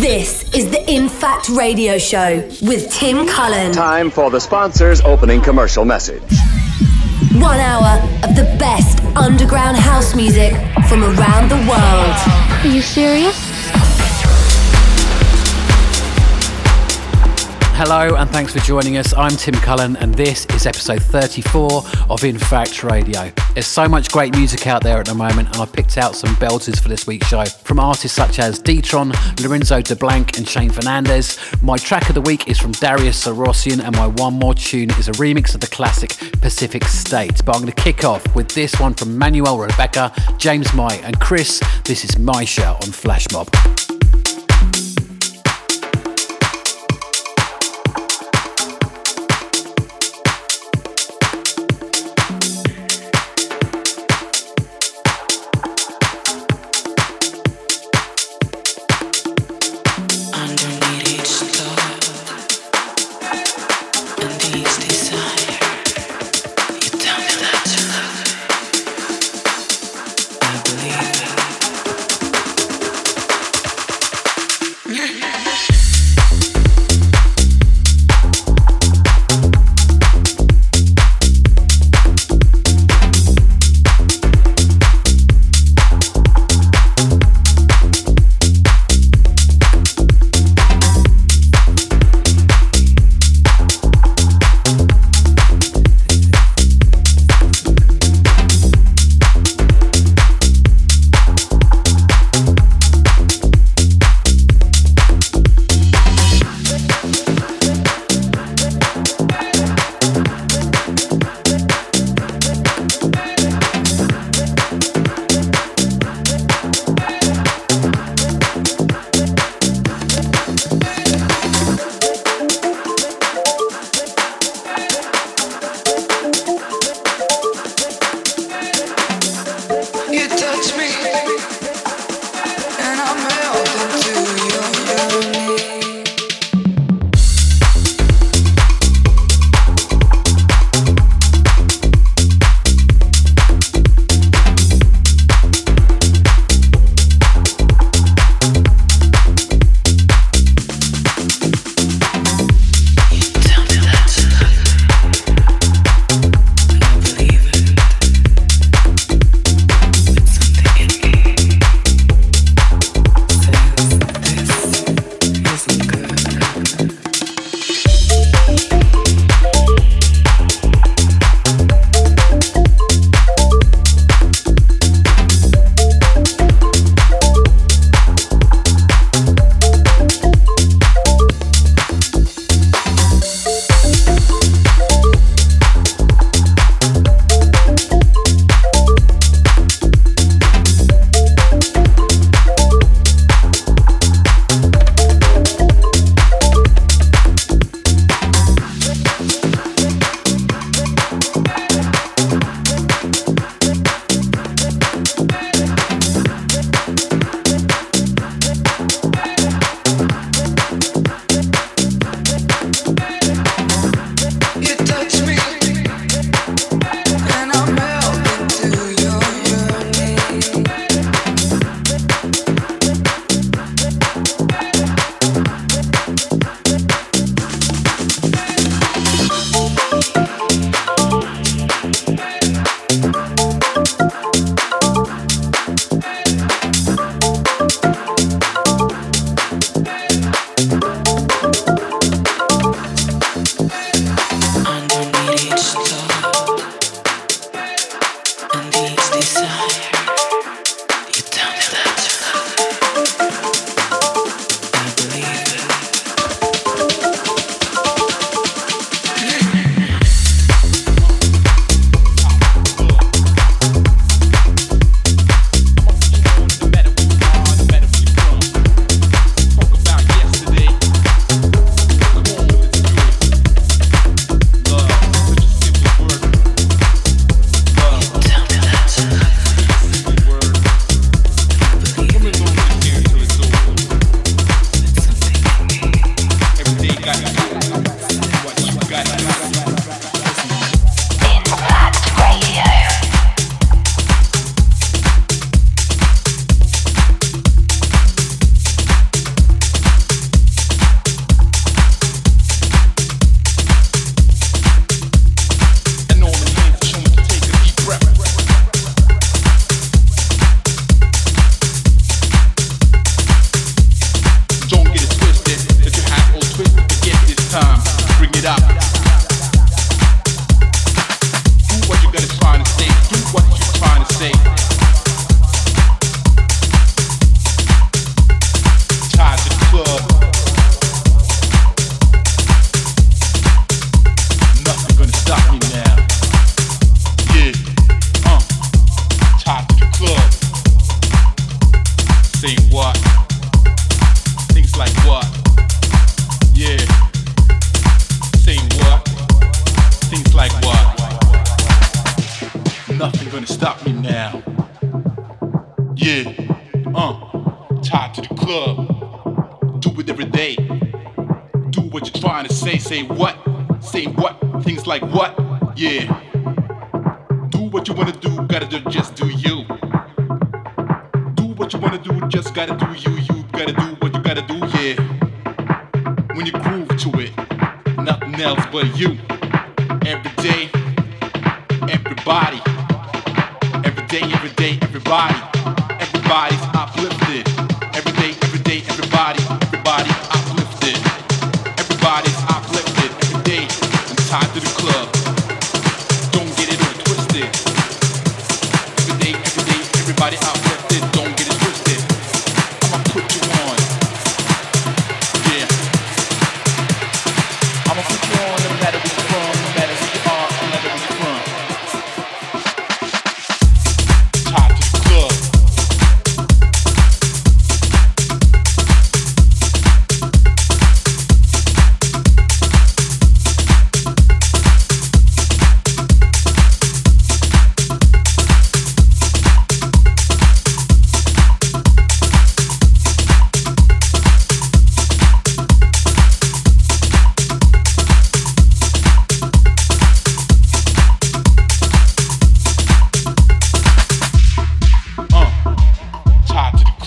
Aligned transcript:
This 0.00 0.50
is 0.54 0.70
the 0.70 0.82
In 0.90 1.06
Fact 1.06 1.50
Radio 1.50 1.98
Show 1.98 2.36
with 2.62 2.90
Tim 2.90 3.28
Cullen. 3.28 3.72
Time 3.72 4.08
for 4.08 4.30
the 4.30 4.40
sponsor's 4.40 5.02
opening 5.02 5.42
commercial 5.42 5.84
message. 5.84 6.22
One 7.34 7.60
hour 7.60 8.00
of 8.24 8.34
the 8.34 8.44
best 8.58 9.04
underground 9.14 9.76
house 9.76 10.16
music 10.16 10.54
from 10.88 11.04
around 11.04 11.50
the 11.50 11.56
world. 11.68 12.16
Are 12.64 12.66
you 12.66 12.80
serious? 12.80 13.36
Hello 17.76 18.16
and 18.16 18.30
thanks 18.30 18.54
for 18.54 18.60
joining 18.60 18.96
us. 18.96 19.12
I'm 19.12 19.36
Tim 19.36 19.56
Cullen 19.56 19.96
and 19.96 20.14
this 20.14 20.46
is 20.54 20.64
episode 20.64 21.02
34 21.02 21.82
of 22.08 22.24
In 22.24 22.38
Fact 22.38 22.82
Radio. 22.82 23.30
There's 23.54 23.66
so 23.66 23.86
much 23.86 24.10
great 24.10 24.34
music 24.34 24.66
out 24.66 24.82
there 24.82 24.98
at 24.98 25.04
the 25.04 25.14
moment 25.14 25.48
and 25.48 25.56
I 25.58 25.66
picked 25.66 25.98
out 25.98 26.16
some 26.16 26.34
belters 26.36 26.80
for 26.80 26.88
this 26.88 27.06
week's 27.06 27.26
show 27.26 27.44
from 27.44 27.78
artists 27.78 28.16
such 28.16 28.38
as 28.38 28.58
Deetron, 28.58 29.12
Lorenzo 29.44 29.82
DeBlanc 29.82 30.38
and 30.38 30.48
Shane 30.48 30.70
Fernandes. 30.70 31.62
My 31.62 31.76
track 31.76 32.08
of 32.08 32.14
the 32.14 32.22
week 32.22 32.48
is 32.48 32.58
from 32.58 32.72
Darius 32.72 33.26
Syrossian 33.26 33.84
and 33.84 33.94
my 33.94 34.06
one 34.06 34.38
more 34.38 34.54
tune 34.54 34.90
is 34.92 35.08
a 35.08 35.12
remix 35.12 35.54
of 35.54 35.60
the 35.60 35.66
classic 35.66 36.16
Pacific 36.40 36.84
State. 36.84 37.44
But 37.44 37.54
I'm 37.54 37.60
going 37.60 37.72
to 37.72 37.82
kick 37.82 38.04
off 38.04 38.34
with 38.34 38.48
this 38.48 38.80
one 38.80 38.94
from 38.94 39.18
Manuel 39.18 39.58
Ribeca, 39.58 40.12
James 40.38 40.72
My 40.72 40.94
and 41.04 41.20
Criss. 41.20 41.60
This 41.84 42.04
is 42.04 42.12
Maisha 42.12 42.74
on 42.82 42.90
Flash 42.90 43.30
Mob. 43.32 44.01
say 362.92 363.04
what, 363.04 363.38
say 363.80 364.04
what, 364.04 364.38
things 364.64 364.86
like 364.86 365.00
what, 365.00 365.34
yeah. 365.76 366.11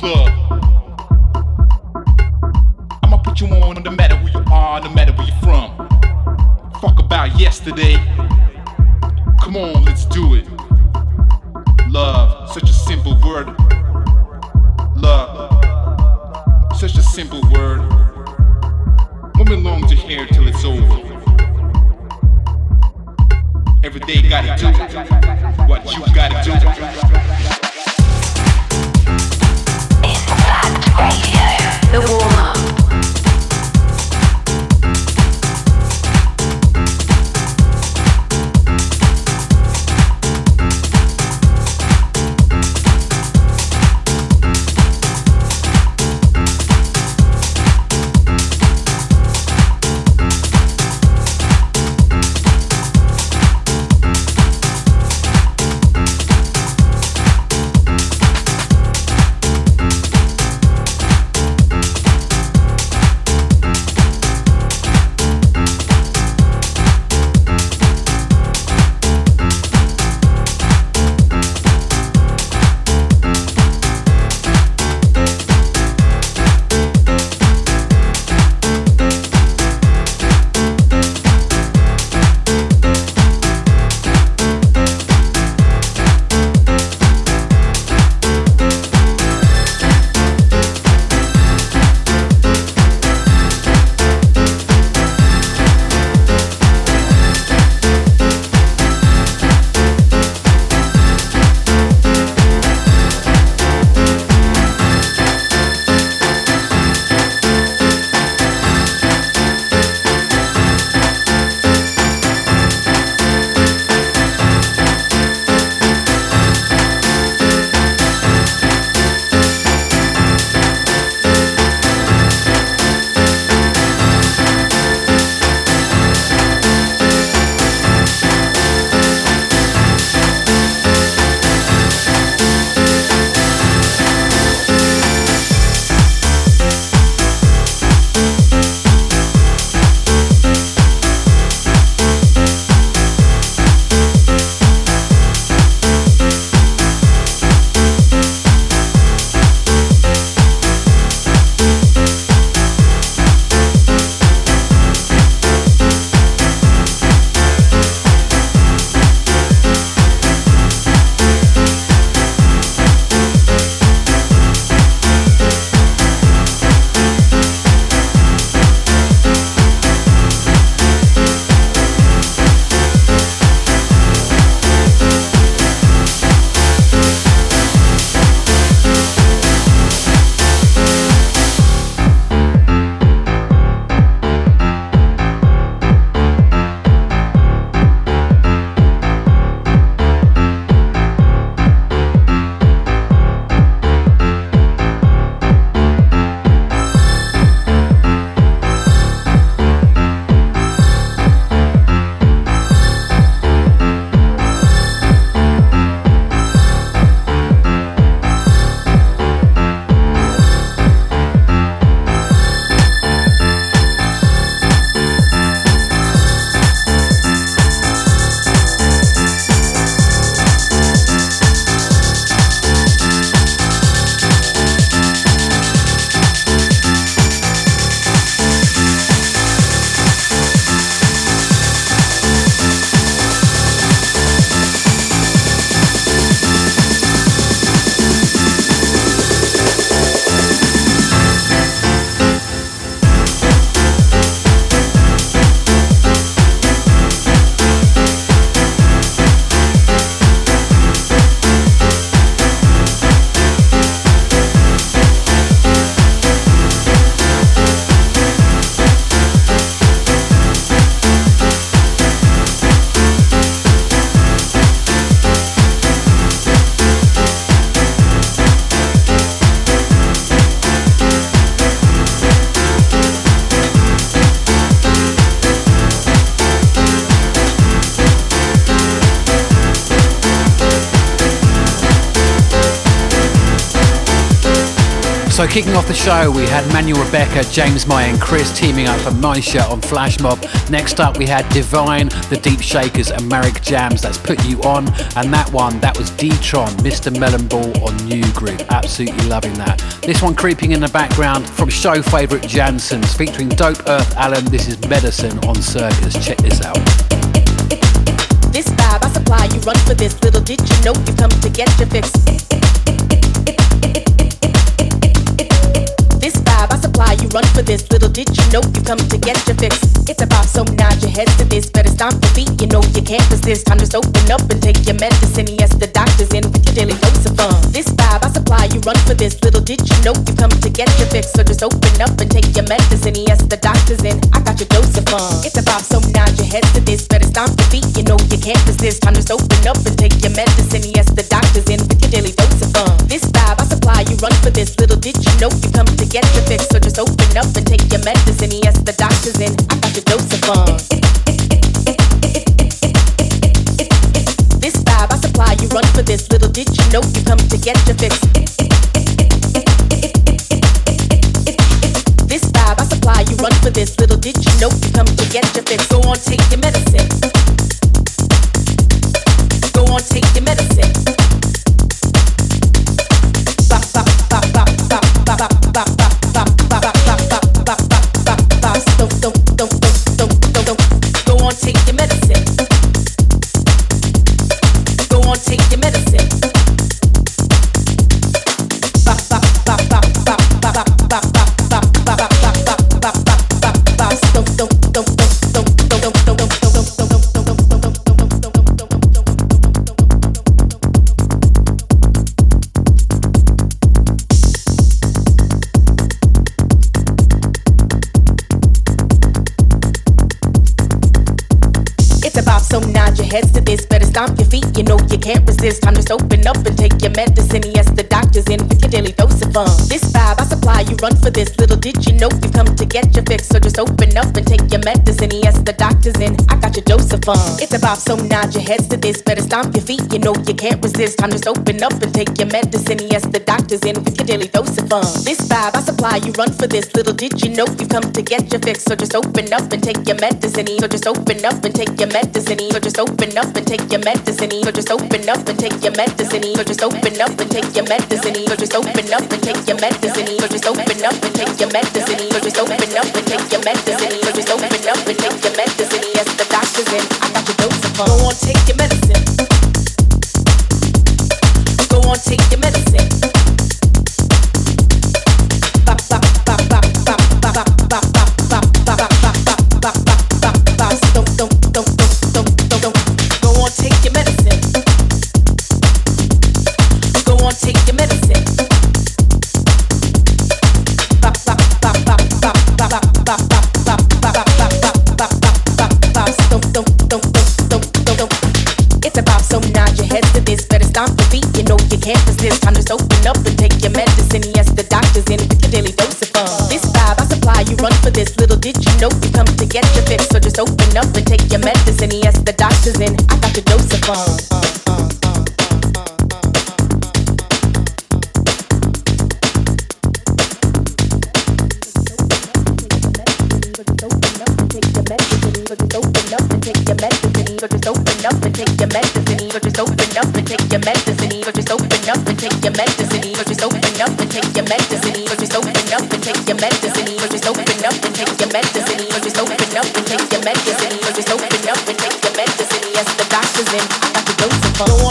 club. 0.06 0.30
I'ma 3.02 3.18
put 3.24 3.42
you 3.42 3.48
on, 3.48 3.82
no 3.82 3.90
matter 3.90 4.16
who 4.16 4.28
you 4.38 4.46
are, 4.52 4.80
no 4.80 4.90
matter 4.92 5.12
where 5.14 5.26
you're 5.26 5.38
from. 5.38 5.76
Fuck 6.80 7.00
about 7.00 7.40
yesterday. 7.40 7.96
Come 9.42 9.58
on, 9.58 9.84
let's 9.84 10.06
do 10.06 10.36
it. 10.36 10.46
Love, 11.90 12.52
such 12.54 12.70
a 12.70 12.74
simple 12.74 13.20
word. 13.26 13.48
Love, 14.96 15.50
such 16.78 16.98
a 16.98 17.02
simple 17.02 17.42
word. 17.52 17.82
Women 19.40 19.64
long 19.64 19.88
to 19.88 19.96
hear 19.96 20.28
till 20.28 20.48
it's 20.48 20.64
over. 20.64 21.02
Every 23.84 24.02
day 24.02 24.22
gotta 24.30 24.56
do 24.62 24.68
what 25.68 25.84
you 25.92 26.06
gotta 26.14 27.50
do. 27.50 27.55
Radio, 30.98 31.44
the 31.92 32.00
warm 32.10 32.34
up. 32.36 33.15
Off 285.86 285.90
the 285.90 285.98
show, 285.98 286.32
we 286.32 286.48
had 286.48 286.66
Manuel 286.74 287.06
Ribeca, 287.06 287.44
James 287.52 287.86
My 287.86 288.06
and 288.06 288.20
Criss 288.20 288.58
teaming 288.58 288.88
up 288.88 289.00
for 289.02 289.12
Maisha 289.12 289.70
on 289.70 289.82
Flash 289.82 290.20
Mob. 290.20 290.44
Next 290.68 291.00
up, 291.00 291.20
we 291.20 291.28
had 291.28 291.48
Divine, 291.50 292.08
The 292.08 292.40
Deepshakerz 292.42 293.16
and 293.16 293.30
Marck 293.30 293.62
Jamz. 293.62 294.02
That's 294.02 294.18
Put 294.18 294.44
You 294.46 294.60
On. 294.64 294.88
And 295.16 295.32
that 295.32 295.48
one, 295.54 295.80
that 295.82 295.96
was 295.96 296.10
Deetron, 296.10 296.70
Mr. 296.78 297.14
Melonball 297.14 297.84
on 297.84 297.96
New 298.08 298.24
Groove. 298.34 298.62
Absolutely 298.72 299.28
loving 299.28 299.54
that. 299.60 299.78
This 300.02 300.24
one 300.24 300.34
creeping 300.34 300.72
in 300.72 300.80
the 300.80 300.90
background 300.90 301.48
from 301.48 301.70
show 301.70 302.02
favourite 302.02 302.46
Jansons, 302.46 303.16
featuring 303.16 303.50
Dope 303.50 303.88
Earth 303.88 304.12
Allen. 304.18 304.44
This 304.46 304.68
is 304.68 304.82
Medicine 304.90 305.38
on 305.46 305.54
Circus. 305.54 306.14
Check 306.26 306.40
this 306.40 306.64
out. 306.64 306.84
This 308.52 308.68
vibe 308.70 309.04
I 309.06 309.10
supply, 309.14 309.46
you 309.54 309.60
run 309.60 309.78
for 309.86 309.94
this. 309.94 310.20
Little 310.24 310.42
did 310.42 310.62
you 310.68 310.84
know 310.84 310.94
you 311.06 311.14
come 311.14 311.30
to 311.30 311.50
get 311.52 311.70
your 311.78 311.88
fix. 311.90 312.55
This. 317.66 317.90
Little 317.90 318.10
did 318.10 318.30
you 318.30 318.46
know 318.54 318.62
you 318.62 318.82
come 318.86 319.02
to 319.02 319.18
get 319.18 319.36
your 319.50 319.58
fix. 319.58 319.82
It's 320.06 320.22
about 320.22 320.46
so 320.46 320.64
nod 320.64 321.02
your 321.02 321.12
head 321.12 321.28
to 321.42 321.46
this. 321.46 321.70
Better 321.70 321.90
stomp 321.90 322.22
your 322.22 322.34
beat, 322.38 322.62
you 322.62 322.68
know 322.68 322.82
you 322.94 323.02
can't 323.02 323.26
resist. 323.30 323.66
Time 323.66 323.82
to 323.82 323.90
open 323.98 324.26
up 324.32 324.42
and 324.54 324.62
take 324.62 324.86
your 324.86 324.96
medicine. 325.02 325.50
Yes, 325.58 325.74
the 325.74 325.90
doctor's 325.90 326.32
in 326.32 326.46
with 326.54 326.64
your 326.66 326.76
daily 326.78 326.94
dose 327.02 327.26
of 327.26 327.36
fun. 327.36 327.54
This 327.74 327.90
vibe 327.90 328.24
I 328.24 328.30
supply, 328.30 328.70
you 328.70 328.80
run 328.86 328.98
for 329.10 329.18
this. 329.18 329.42
Little 329.42 329.62
did 329.62 329.82
you 329.82 329.98
know 330.06 330.14
you 330.14 330.34
come 330.38 330.54
to 330.54 330.70
get 330.70 330.88
your 331.02 331.10
fix. 331.10 331.34
So 331.34 331.44
just 331.44 331.64
open 331.66 331.94
up 332.02 332.14
and 332.22 332.30
take 332.30 332.48
your 332.56 332.70
medicine. 332.70 333.18
Yes, 333.18 333.42
the 333.42 333.58
doctor's 333.58 334.04
in. 334.06 334.22
I 334.32 334.40
got 334.46 334.62
your 334.62 334.70
dose 334.70 334.94
of 334.96 335.06
fun. 335.10 335.26
It's 335.42 335.58
about 335.58 335.82
so 335.82 336.00
nod 336.14 336.38
your 336.38 336.48
head 336.48 336.64
to 336.78 336.82
this. 336.86 337.10
Better 337.10 337.26
stomp 337.26 337.58
your 337.58 337.70
beat, 337.74 337.90
you 337.98 338.06
know 338.06 338.18
you 338.30 338.38
can't 338.38 338.62
resist. 338.70 339.02
Time 339.02 339.18
to 339.18 339.24
open 339.34 339.62
up 339.66 339.82
and 339.82 339.98
take 339.98 340.14
your 340.22 340.34
medicine. 340.38 340.86
Yes, 340.94 341.10
the 341.10 341.26
doctor's 341.26 341.66
in 341.68 341.82
with 341.90 341.98
your 341.98 342.12
daily 342.14 342.32
dose 342.38 342.45
run 344.22 344.34
for 344.44 344.50
this. 344.50 344.78
Little 344.80 344.98
did 344.98 345.18
you 345.18 345.34
know 345.40 345.50
you 345.50 345.70
come 345.72 345.86
to 345.86 346.06
get 346.06 346.24
your 346.36 346.44
fix. 346.46 346.68
So 346.68 346.80
just 346.80 347.00
open 347.00 347.38
up 347.38 347.50
and 347.56 347.66
take 347.66 347.84
your 347.92 348.04
medicine. 348.04 348.52
Yes, 348.64 348.78
the 348.80 348.94
doctor's 348.94 349.40
in. 349.40 349.52
I 349.70 349.76
got 349.82 349.92
your 349.96 350.06
dose 350.06 350.30
of 350.32 350.42
fun. 350.46 350.78
This 354.62 354.76
vibe 354.84 355.12
I 355.12 355.18
supply, 355.18 355.56
you 355.62 355.68
run 355.70 355.86
for 355.94 356.04
this. 356.04 356.30
Little 356.32 356.50
did 356.50 356.70
you 356.70 356.86
know 356.92 357.02
you 357.02 357.24
come 357.24 357.40
to 357.40 357.58
get 357.58 357.78
your 357.88 357.98
fix. 357.98 358.20
This 362.28 362.44
vibe 362.52 362.80
I 362.80 362.86
supply, 362.86 363.26
you 363.30 363.36
run 363.38 363.54
for 363.64 363.70
this. 363.72 363.98
Little 364.00 364.18
did 364.18 364.38
you 364.38 364.54
know 364.62 364.70
you 364.70 364.92
come 364.92 365.08
to 365.08 365.26
get 365.30 365.46
your 365.56 365.64
fix. 365.66 365.88
Go 365.88 366.00
on, 366.08 366.18
take 366.18 366.44
your 366.52 366.60
medicine. 366.60 366.95
Stomp 414.16 414.40
your 414.40 414.48
feet, 414.48 414.78
you 414.78 414.84
know 414.86 414.98
you 415.12 415.18
can't 415.18 415.46
resist. 415.46 415.84
Time 415.84 415.94
to 415.94 416.14
open 416.14 416.48
up 416.48 416.56
and 416.66 416.78
take 416.78 417.02
your 417.02 417.12
medicine. 417.12 417.64
Yes, 417.76 417.92
the 417.92 418.04
doctor's 418.36 418.54
in 418.54 418.68
with 418.68 418.82
your 418.82 418.92
daily 418.92 419.12
dose 419.14 419.42
of 419.42 419.54
fun. 419.54 419.68
This 419.88 420.04
vibe 420.12 420.42
I 420.42 420.44
supply, 420.44 420.82
you 420.82 420.96
run 421.02 421.16
for 421.24 421.32
this. 421.32 421.58
Little 421.58 421.78
did 421.78 422.06
you 422.06 422.14
know 422.20 422.28
you 422.44 422.50
come 422.52 422.68
to 422.68 422.86
get 422.86 423.16
your 423.16 423.24
fix. 423.24 423.48
So 423.48 423.60
just 423.60 423.80
open 423.80 424.18
up 424.18 424.36
and 424.36 424.46
take 424.46 424.68
your 424.72 424.84
medicine. 424.84 425.32
Yes, 425.32 425.58
the 425.60 425.72
doctor's 425.72 426.20
in. 426.20 426.36
I 426.50 426.60
got 426.60 426.76
your 426.76 426.84
dose 426.84 427.14
of 427.14 427.24
fun. 427.24 427.40
It's 427.64 427.74
about 427.74 427.98
so 427.98 428.16
nod 428.18 428.54
your 428.54 428.64
heads 428.64 428.88
to 428.90 428.98
this. 428.98 429.22
Better 429.22 429.42
stomp 429.42 429.74
your 429.74 429.86
feet, 429.86 430.04
you 430.12 430.20
know 430.20 430.36
you 430.48 430.54
can't 430.54 430.84
resist. 430.84 431.20
Time 431.20 431.32
to 431.32 431.50
open 431.50 431.82
up 431.82 431.94
and 432.04 432.14
take 432.14 432.38
your 432.38 432.52
medicine. 432.52 433.00
Yes, 433.08 433.24
the 433.24 433.40
doctor's 433.40 433.84
in 433.88 434.04
with 434.04 434.18
your 434.20 434.28
daily 434.28 434.48
dose 434.48 434.78
of 434.78 434.90
fun. 434.90 435.08
This 435.24 435.40
vibe 435.48 435.76
I 435.76 435.82
supply, 435.82 436.18
you 436.18 436.34
run 436.34 436.52
for 436.52 436.68
this. 436.68 436.94
Little 436.94 437.14
did 437.14 437.42
you 437.42 437.56
know 437.56 437.68
you 437.80 437.88
come 437.88 438.12
to 438.12 438.22
get 438.22 438.52
your 438.52 438.60
fix. 438.60 438.84
So 438.84 438.96
just 438.96 439.16
open 439.16 439.48
up 439.54 439.72
and 439.72 439.82
take 439.82 440.04
your 440.08 440.20
medicine. 440.20 440.68
So 440.80 440.88
just 440.88 441.08
open 441.08 441.40
up 441.46 441.64
and 441.64 441.74
take 441.74 441.96
your 442.00 442.12
medicine. 442.12 442.60
So 442.72 442.80
just 442.84 443.00
open 443.00 443.32
up 443.38 443.56
and 443.56 443.64
take 443.64 443.88
your 443.88 444.04
medicine. 444.04 444.52
So 444.66 444.72
just 444.72 444.92
open 444.92 445.24
up 445.30 445.48
and 445.48 445.58
take 445.58 445.80
your 445.80 445.96
medicine. 445.96 446.44
So 446.44 446.64
just 446.64 446.84
open 446.84 447.16
up 447.22 447.40
and 447.40 447.50
take 447.50 447.72
your 447.76 447.88
medicine. 447.88 448.25
So 448.26 448.56
just 448.56 448.74
open 448.74 449.14
up 449.14 449.22
and 449.22 449.44
take 449.44 449.68
your 449.70 449.78
medicine. 449.78 450.26
So 450.40 450.48
just 450.48 450.66
open 450.66 451.06
up 451.06 451.14
and 451.14 451.36
take 451.36 451.60
your 451.62 451.70
medicine. 451.70 452.18
So 452.34 452.40
just 452.42 452.58
open 452.58 452.74
up 452.98 453.06
and 453.06 453.28
take 453.28 453.52
your 453.54 453.62
medicine. 453.62 454.18
So 454.26 454.32
just 454.34 454.50
open 454.50 454.66
up 454.66 454.98
and 455.06 455.18
take 455.20 455.44
your 455.46 455.54
medicine. 455.54 456.02
Yes, 456.18 456.26
the 456.34 456.46
doctor's 456.50 456.90
in. 456.90 457.06
I 457.22 457.30
got 457.30 457.46
your 457.46 457.58
dose 457.62 457.86
of 457.86 457.94
fun. 457.94 458.08
Go 458.10 458.26
on, 458.26 458.34
take 458.42 458.66
your 458.66 458.75
medicine 502.06 502.24
yes 502.24 502.40
the 502.40 502.54
doctor's 502.54 503.00
in 503.00 503.14
I 503.30 503.40
got 503.40 503.56
your 503.56 503.64
dose 503.66 503.94
of 503.94 504.00
fun 504.06 504.56
So 527.26 527.32
just 527.32 527.48
open 527.48 527.86
up 527.86 527.96
and 527.98 528.18
take 528.18 528.40
your 528.40 528.48
medicine. 528.52 529.00
So 529.10 529.20
just 529.20 529.38
open 529.38 529.78
up 529.78 529.86
and 529.86 530.06
take 530.08 530.32
your 530.32 530.44
medicine. 530.44 530.92
So 531.02 531.12
just 531.14 531.32
open 531.32 531.55
follow 534.78 535.05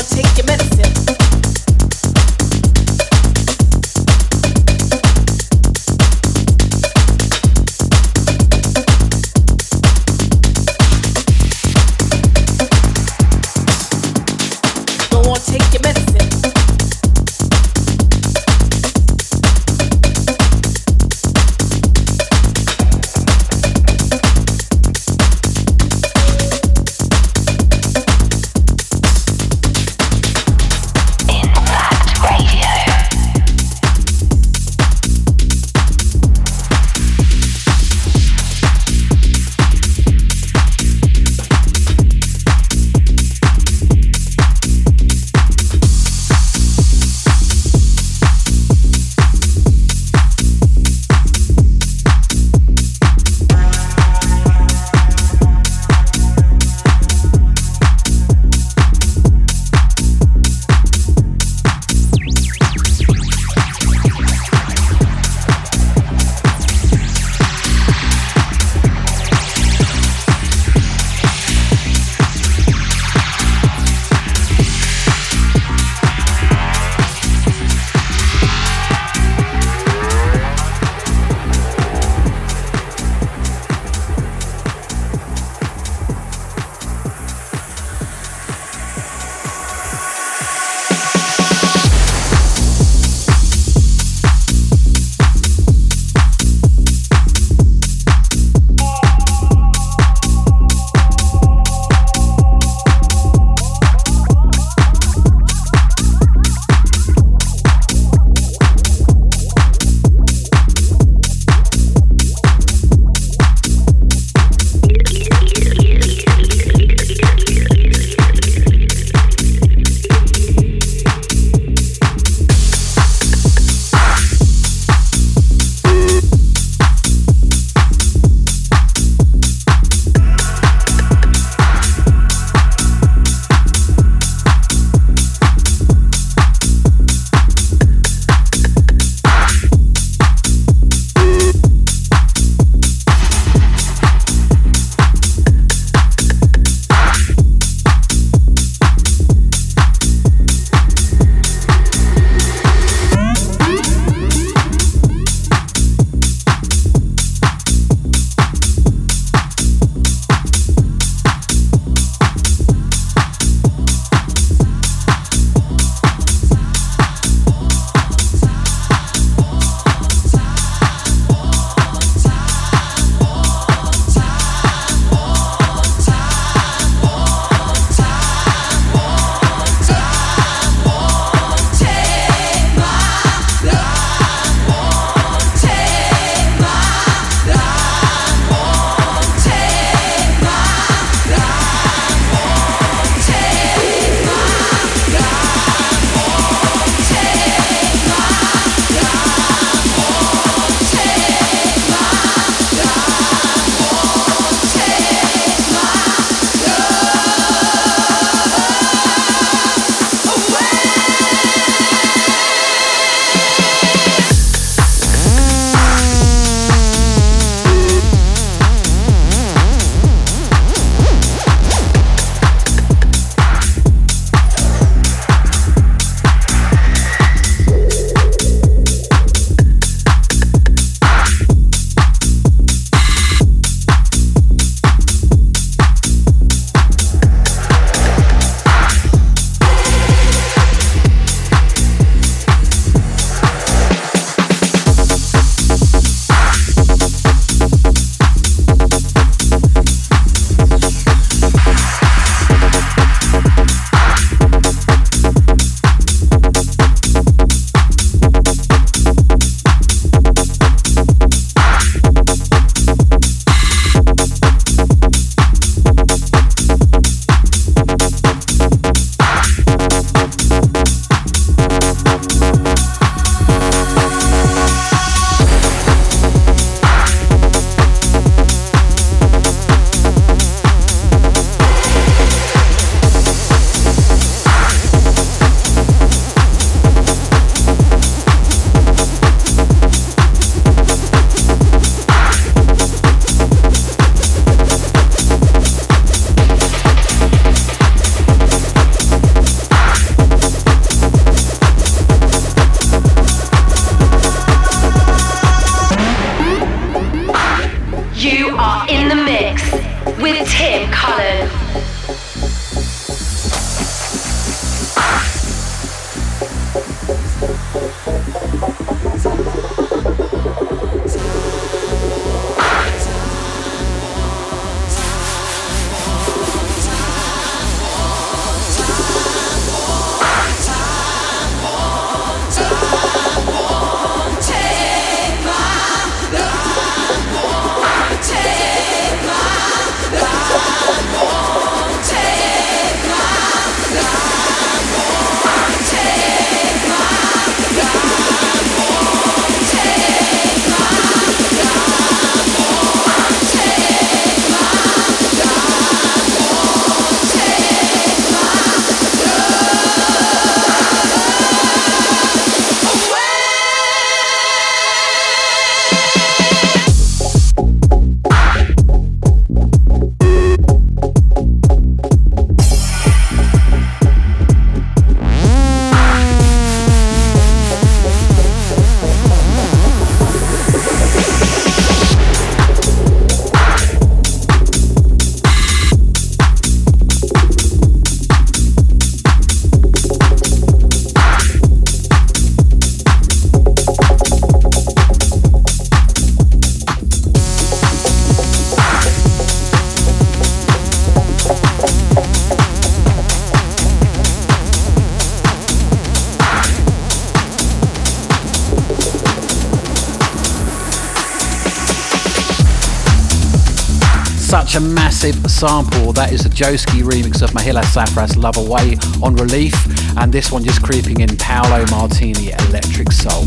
massive 415.15 415.49
sample. 415.49 416.13
That 416.13 416.33
is 416.33 416.45
a 416.45 416.49
Joeski 416.49 417.03
remix 417.05 417.41
of 417.41 417.51
Mahila 417.51 417.83
Safras 417.83 418.37
Love 418.37 418.57
Away 418.57 418.97
on 419.23 419.37
Relief, 419.37 419.73
and 420.19 420.33
this 420.33 420.51
one 420.51 420.65
just 420.65 420.83
creeping 420.83 421.21
in 421.21 421.37
Paolo 421.37 421.87
Martini 421.89 422.51
Electric 422.51 423.13
Soul. 423.13 423.45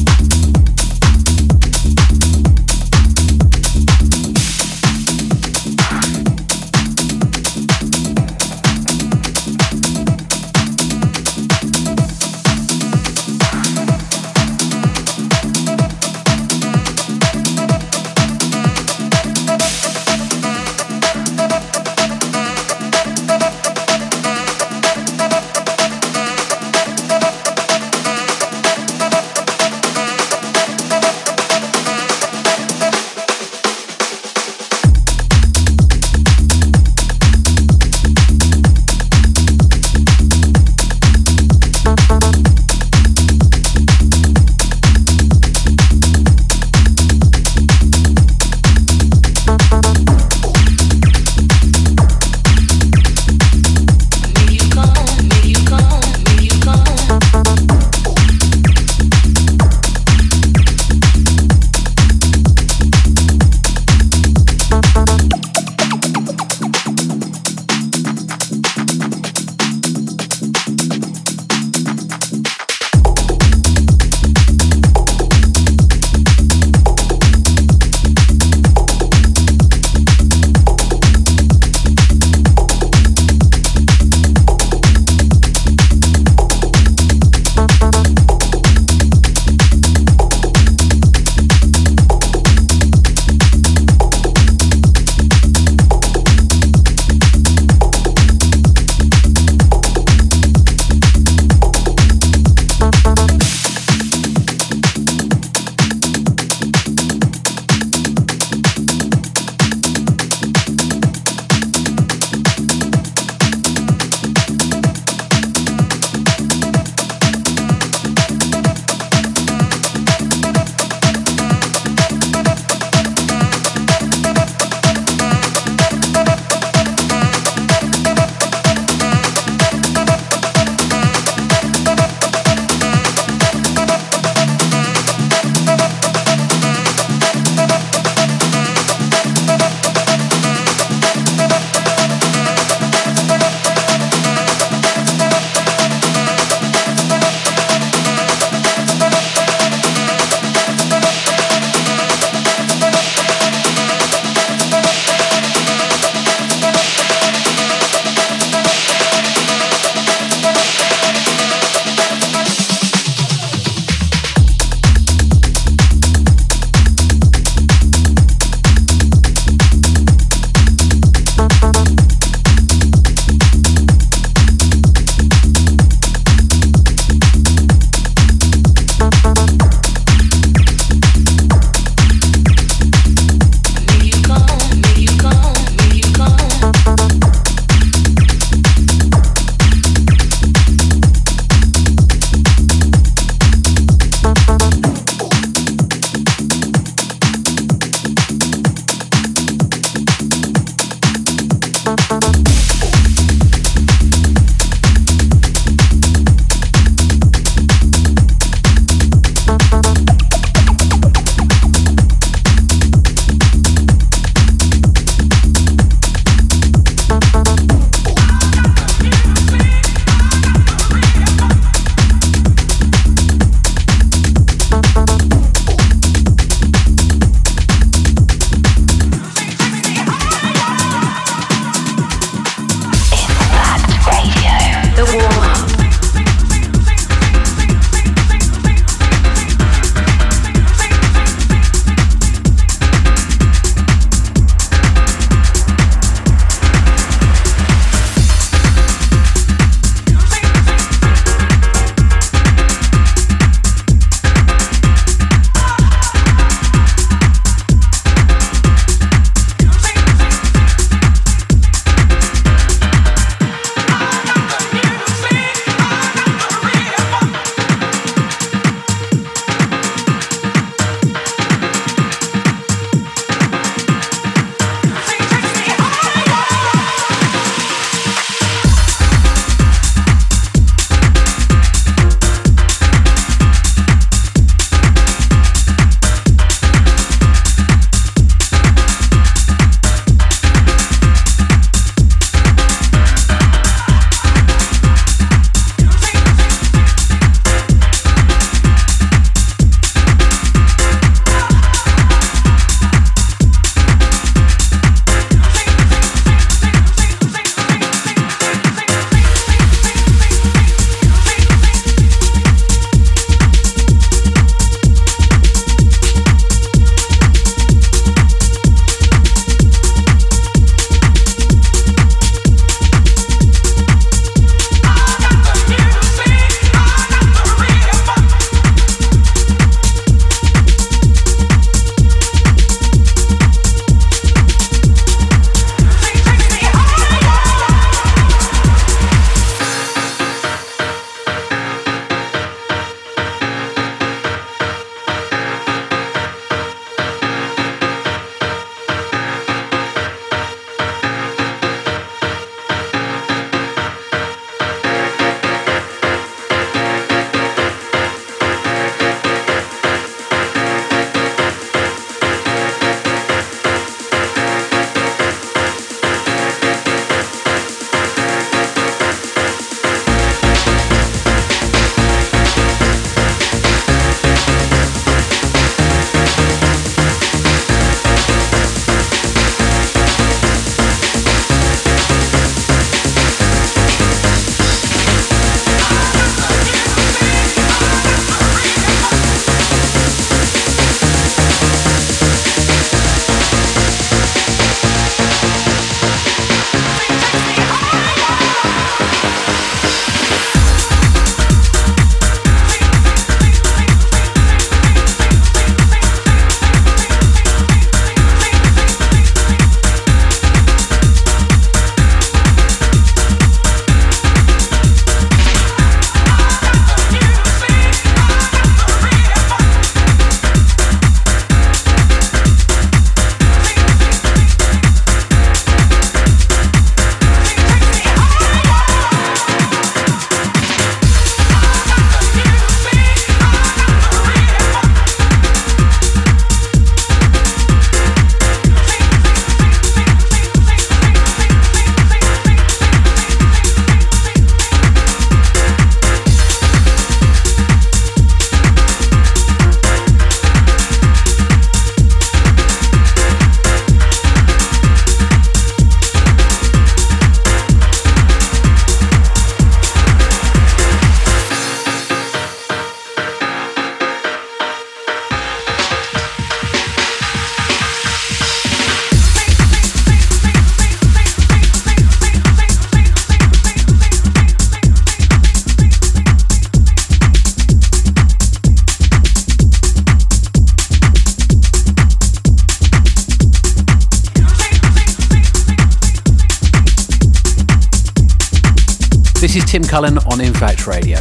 Cullen 489.98 490.20
on 490.32 490.40
Infact 490.40 490.86
Radio. 490.86 491.18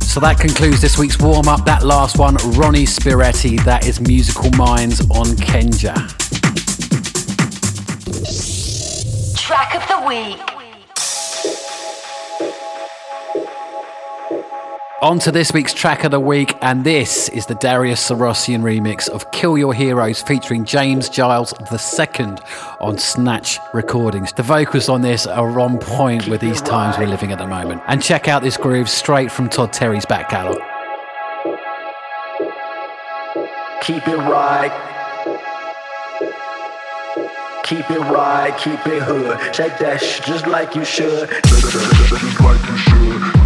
So 0.00 0.18
that 0.20 0.38
concludes 0.40 0.80
this 0.80 0.96
week's 0.96 1.18
warm 1.20 1.46
up. 1.46 1.66
That 1.66 1.82
last 1.82 2.18
one, 2.18 2.36
Ronnie 2.56 2.86
Spiteri, 2.86 3.62
that 3.66 3.86
is 3.86 4.00
Musical 4.00 4.50
Minds 4.52 5.02
on 5.10 5.26
Kenja. 5.36 5.94
Track 9.36 9.74
of 9.74 9.86
the 9.88 10.08
week. 10.08 10.53
On 15.04 15.18
to 15.18 15.30
this 15.30 15.52
week's 15.52 15.74
track 15.74 16.04
of 16.04 16.12
the 16.12 16.18
week, 16.18 16.56
and 16.62 16.82
this 16.82 17.28
is 17.28 17.44
the 17.44 17.54
Darius 17.56 18.08
Syrossian 18.08 18.62
remix 18.62 19.06
of 19.06 19.30
Kill 19.32 19.58
Your 19.58 19.74
Heroes 19.74 20.22
featuring 20.22 20.64
James 20.64 21.10
Giles 21.10 21.52
II 21.70 22.36
on 22.80 22.96
Snatch 22.96 23.58
Recordings. 23.74 24.32
The 24.32 24.42
vocals 24.42 24.88
on 24.88 25.02
this 25.02 25.26
are 25.26 25.60
on 25.60 25.76
point 25.76 26.26
with 26.28 26.40
these 26.40 26.62
times 26.62 26.96
we're 26.96 27.06
living 27.06 27.32
at 27.32 27.38
the 27.38 27.46
moment. 27.46 27.82
And 27.86 28.02
check 28.02 28.28
out 28.28 28.40
this 28.40 28.56
groove 28.56 28.88
straight 28.88 29.30
from 29.30 29.50
Todd 29.50 29.74
Terry's 29.74 30.06
back 30.06 30.30
catalogue. 30.30 30.62
Keep 33.82 34.08
it 34.08 34.16
right. 34.16 34.72
Keep 37.64 37.90
it 37.90 38.00
right, 38.00 38.56
keep 38.58 38.86
it 38.86 39.02
hood. 39.02 39.54
Shake 39.54 39.76
that 39.80 40.00
sh- 40.00 40.20
just 40.20 40.46
like 40.46 40.74
you 40.74 40.84
should. 40.86 41.28
Just 41.44 42.40
like 42.40 42.70
you 42.70 42.76
should. 42.78 43.43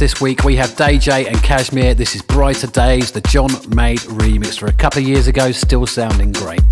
This 0.00 0.18
week, 0.18 0.44
we 0.44 0.56
have 0.56 0.70
Dajae 0.70 1.26
and 1.26 1.36
Cajmere. 1.36 1.94
This 1.94 2.14
is 2.14 2.22
Brighter 2.22 2.68
Days, 2.68 3.12
the 3.12 3.20
John 3.20 3.50
Made 3.68 3.98
remix 3.98 4.58
for 4.58 4.64
a 4.64 4.72
couple 4.72 5.02
of 5.02 5.06
years 5.06 5.26
ago, 5.26 5.52
still 5.52 5.86
sounding 5.86 6.32
great. 6.32 6.62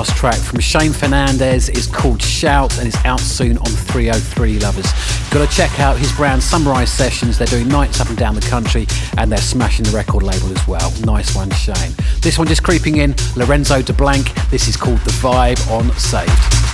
Last 0.00 0.16
track 0.16 0.38
from 0.38 0.60
Shane 0.60 0.92
Fernandes 0.92 1.68
is 1.76 1.86
called 1.86 2.22
Shout 2.22 2.78
and 2.78 2.88
is 2.88 2.96
out 3.04 3.20
soon 3.20 3.58
on 3.58 3.66
303 3.66 4.58
Lovers. 4.60 4.90
Got 5.30 5.46
to 5.46 5.54
check 5.54 5.78
out 5.78 5.98
his 5.98 6.10
brand 6.12 6.42
Sunrise 6.42 6.90
Sessions. 6.90 7.36
They're 7.36 7.46
doing 7.46 7.68
nights 7.68 8.00
up 8.00 8.08
and 8.08 8.16
down 8.16 8.34
the 8.34 8.40
country 8.40 8.86
and 9.18 9.30
they're 9.30 9.36
smashing 9.36 9.84
the 9.84 9.90
record 9.90 10.22
label 10.22 10.56
as 10.56 10.66
well. 10.66 10.90
Nice 11.04 11.36
one, 11.36 11.50
Shane. 11.50 11.92
This 12.22 12.38
one 12.38 12.48
just 12.48 12.62
creeping 12.62 12.96
in, 12.96 13.12
Larenzo 13.36 13.84
De 13.84 13.92
Blanck. 13.92 14.32
This 14.48 14.68
is 14.68 14.76
called 14.78 15.00
The 15.00 15.10
Vibe 15.10 15.70
on 15.70 15.94
Saved. 15.98 16.69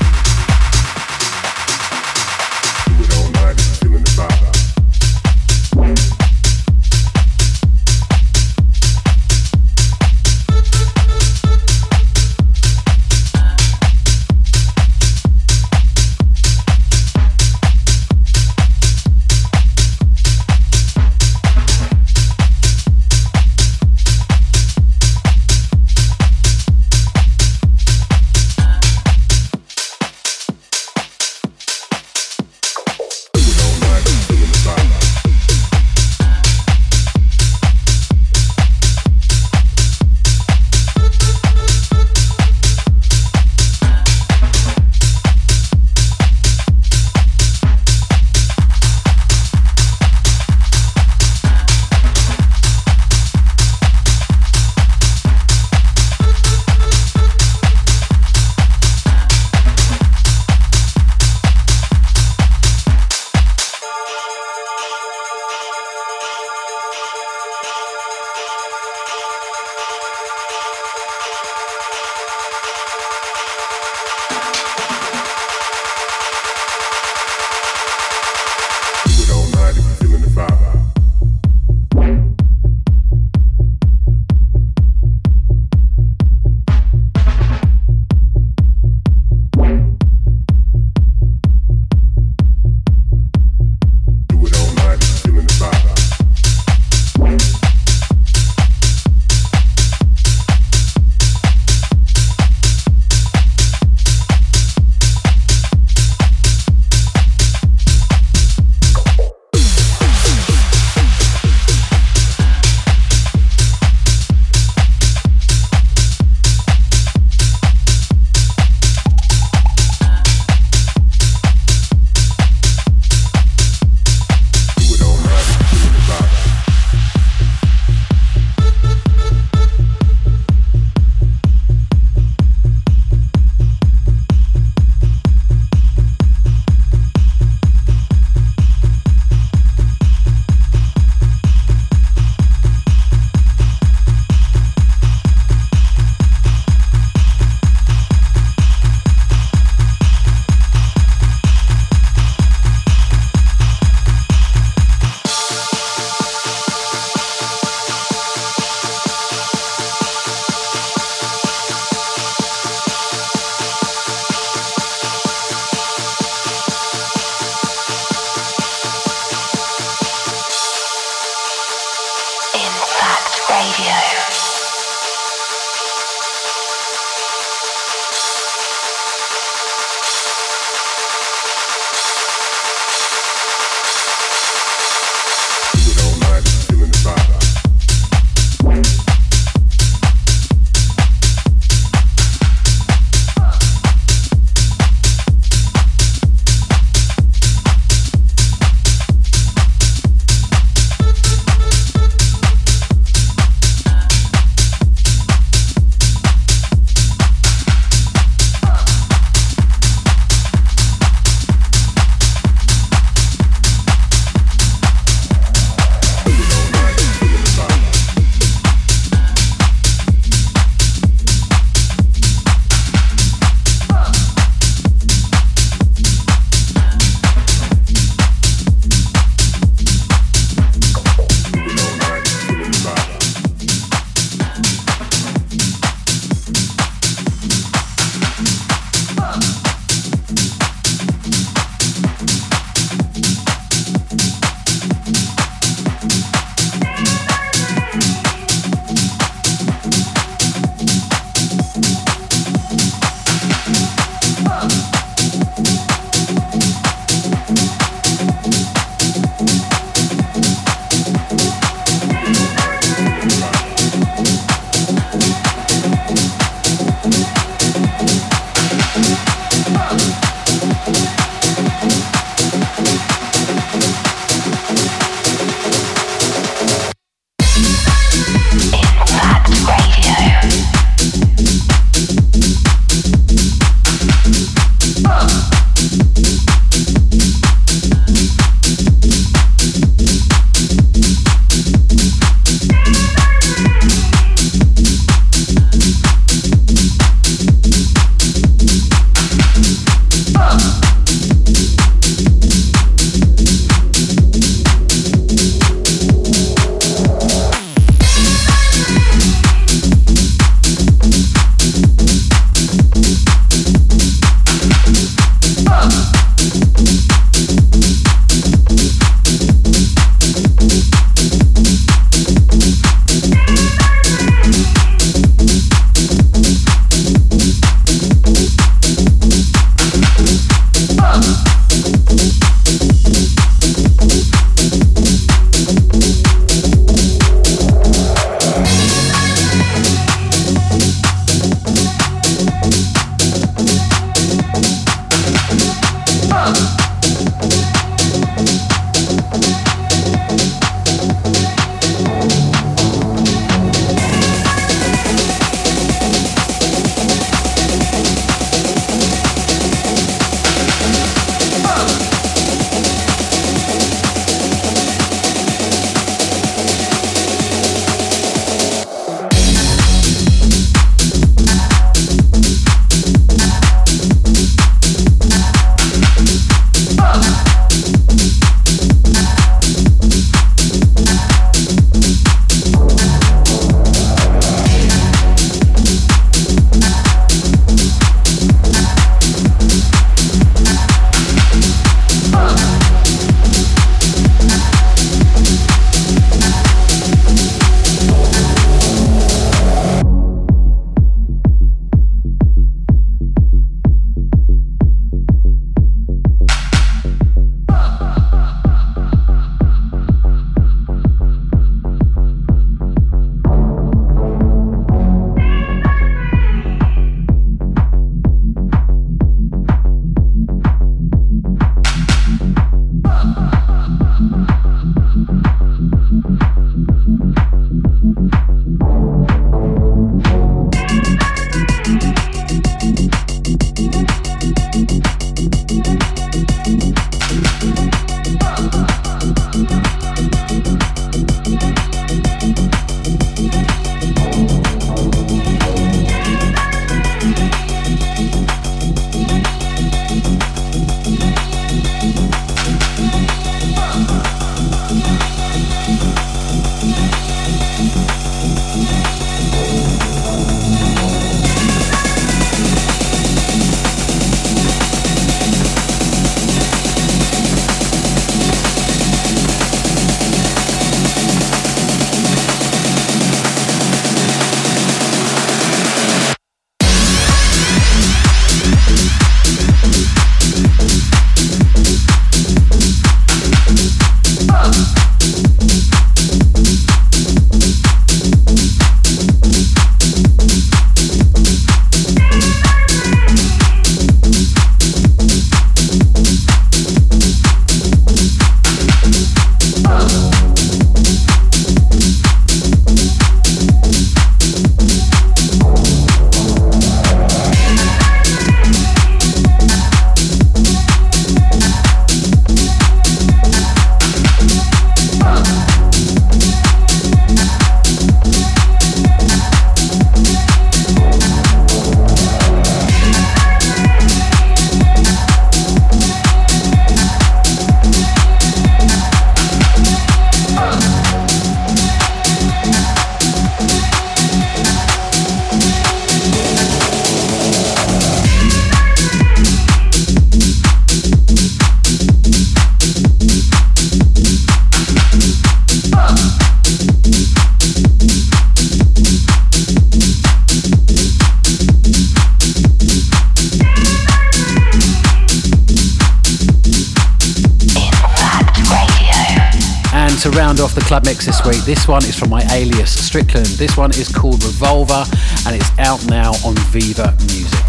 To 560.30 560.38
round 560.38 560.60
off 560.60 560.74
the 560.74 560.80
club 560.80 561.04
mix 561.04 561.26
this 561.26 561.44
week. 561.44 561.62
This 561.64 561.86
one 561.86 562.04
is 562.04 562.18
from 562.18 562.30
my 562.30 562.42
alias 562.52 562.90
Strickland. 563.06 563.46
This 563.46 563.76
one 563.76 563.90
is 563.90 564.08
called 564.08 564.42
Revolver 564.42 565.04
and 565.46 565.54
it's 565.54 565.78
out 565.78 566.04
now 566.06 566.32
on 566.44 566.54
Viva 566.72 567.14
Music. 567.26 567.66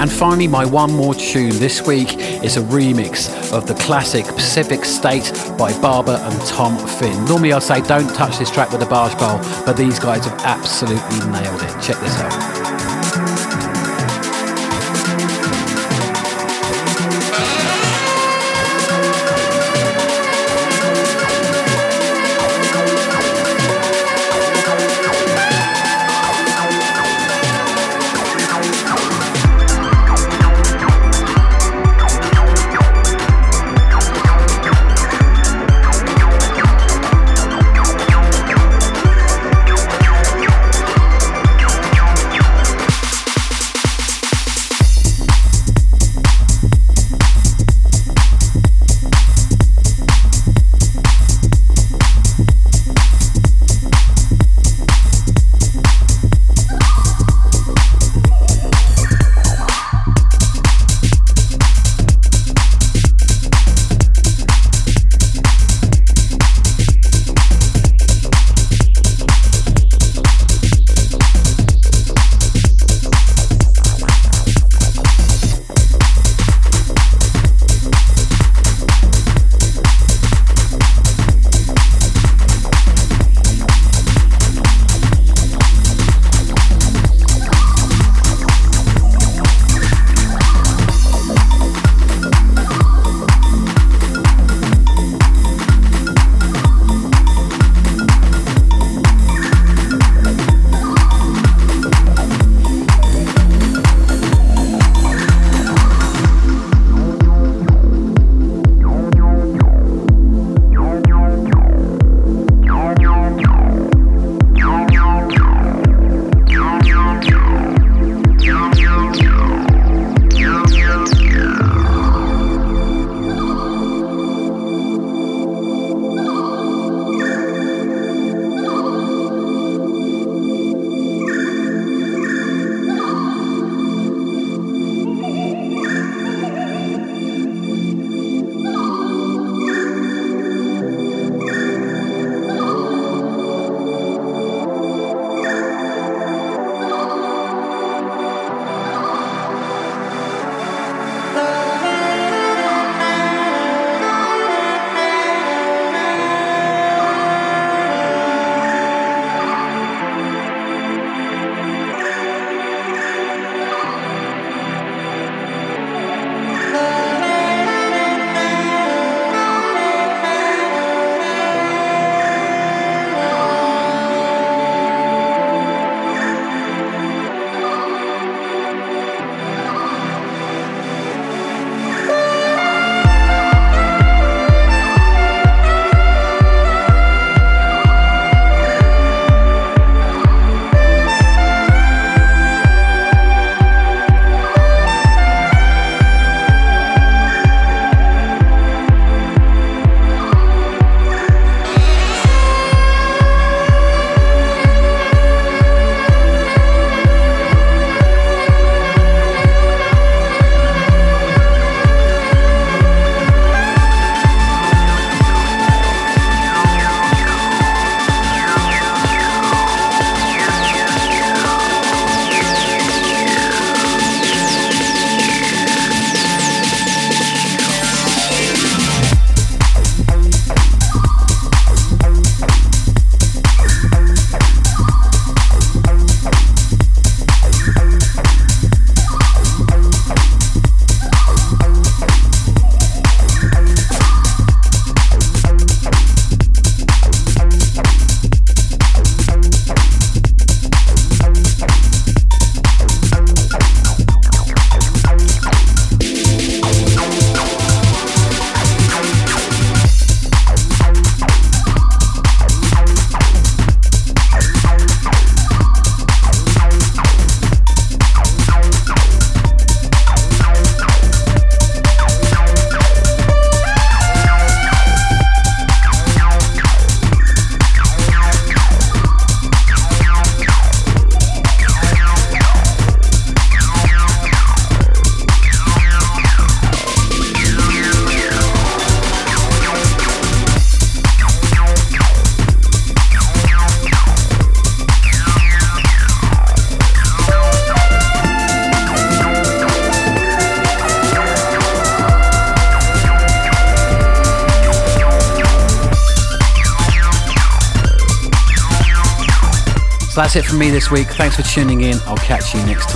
And 0.00 0.10
finally, 0.10 0.48
my 0.48 0.64
one 0.64 0.92
more 0.92 1.14
tune 1.14 1.50
this 1.50 1.86
week 1.86 2.18
is 2.42 2.56
a 2.56 2.62
remix 2.62 3.52
of 3.52 3.66
the 3.68 3.74
classic 3.74 4.24
Pacific 4.24 4.84
State 4.84 5.32
by 5.56 5.78
Barber 5.80 6.18
and 6.20 6.40
Tom 6.46 6.76
Finn. 6.98 7.24
Normally, 7.26 7.52
I'd 7.52 7.62
say 7.62 7.80
don't 7.82 8.12
touch 8.14 8.38
this 8.38 8.50
track 8.50 8.72
with 8.72 8.82
a 8.82 8.86
barge 8.86 9.12
pole, 9.12 9.38
but 9.64 9.76
these 9.76 10.00
guys 10.00 10.24
have 10.24 10.40
absolutely 10.40 11.18
nailed 11.30 11.62
it. 11.62 11.80
Check 11.80 11.98
this 12.00 12.18
out. 12.18 12.61
That's 310.32 310.46
it 310.46 310.48
from 310.48 310.60
me 310.60 310.70
this 310.70 310.90
week. 310.90 311.08
Thanks 311.08 311.36
for 311.36 311.42
tuning 311.42 311.82
in. 311.82 311.98
I'll 312.06 312.16
catch 312.16 312.54
you 312.54 312.64
next 312.64 312.88
time. 312.88 312.91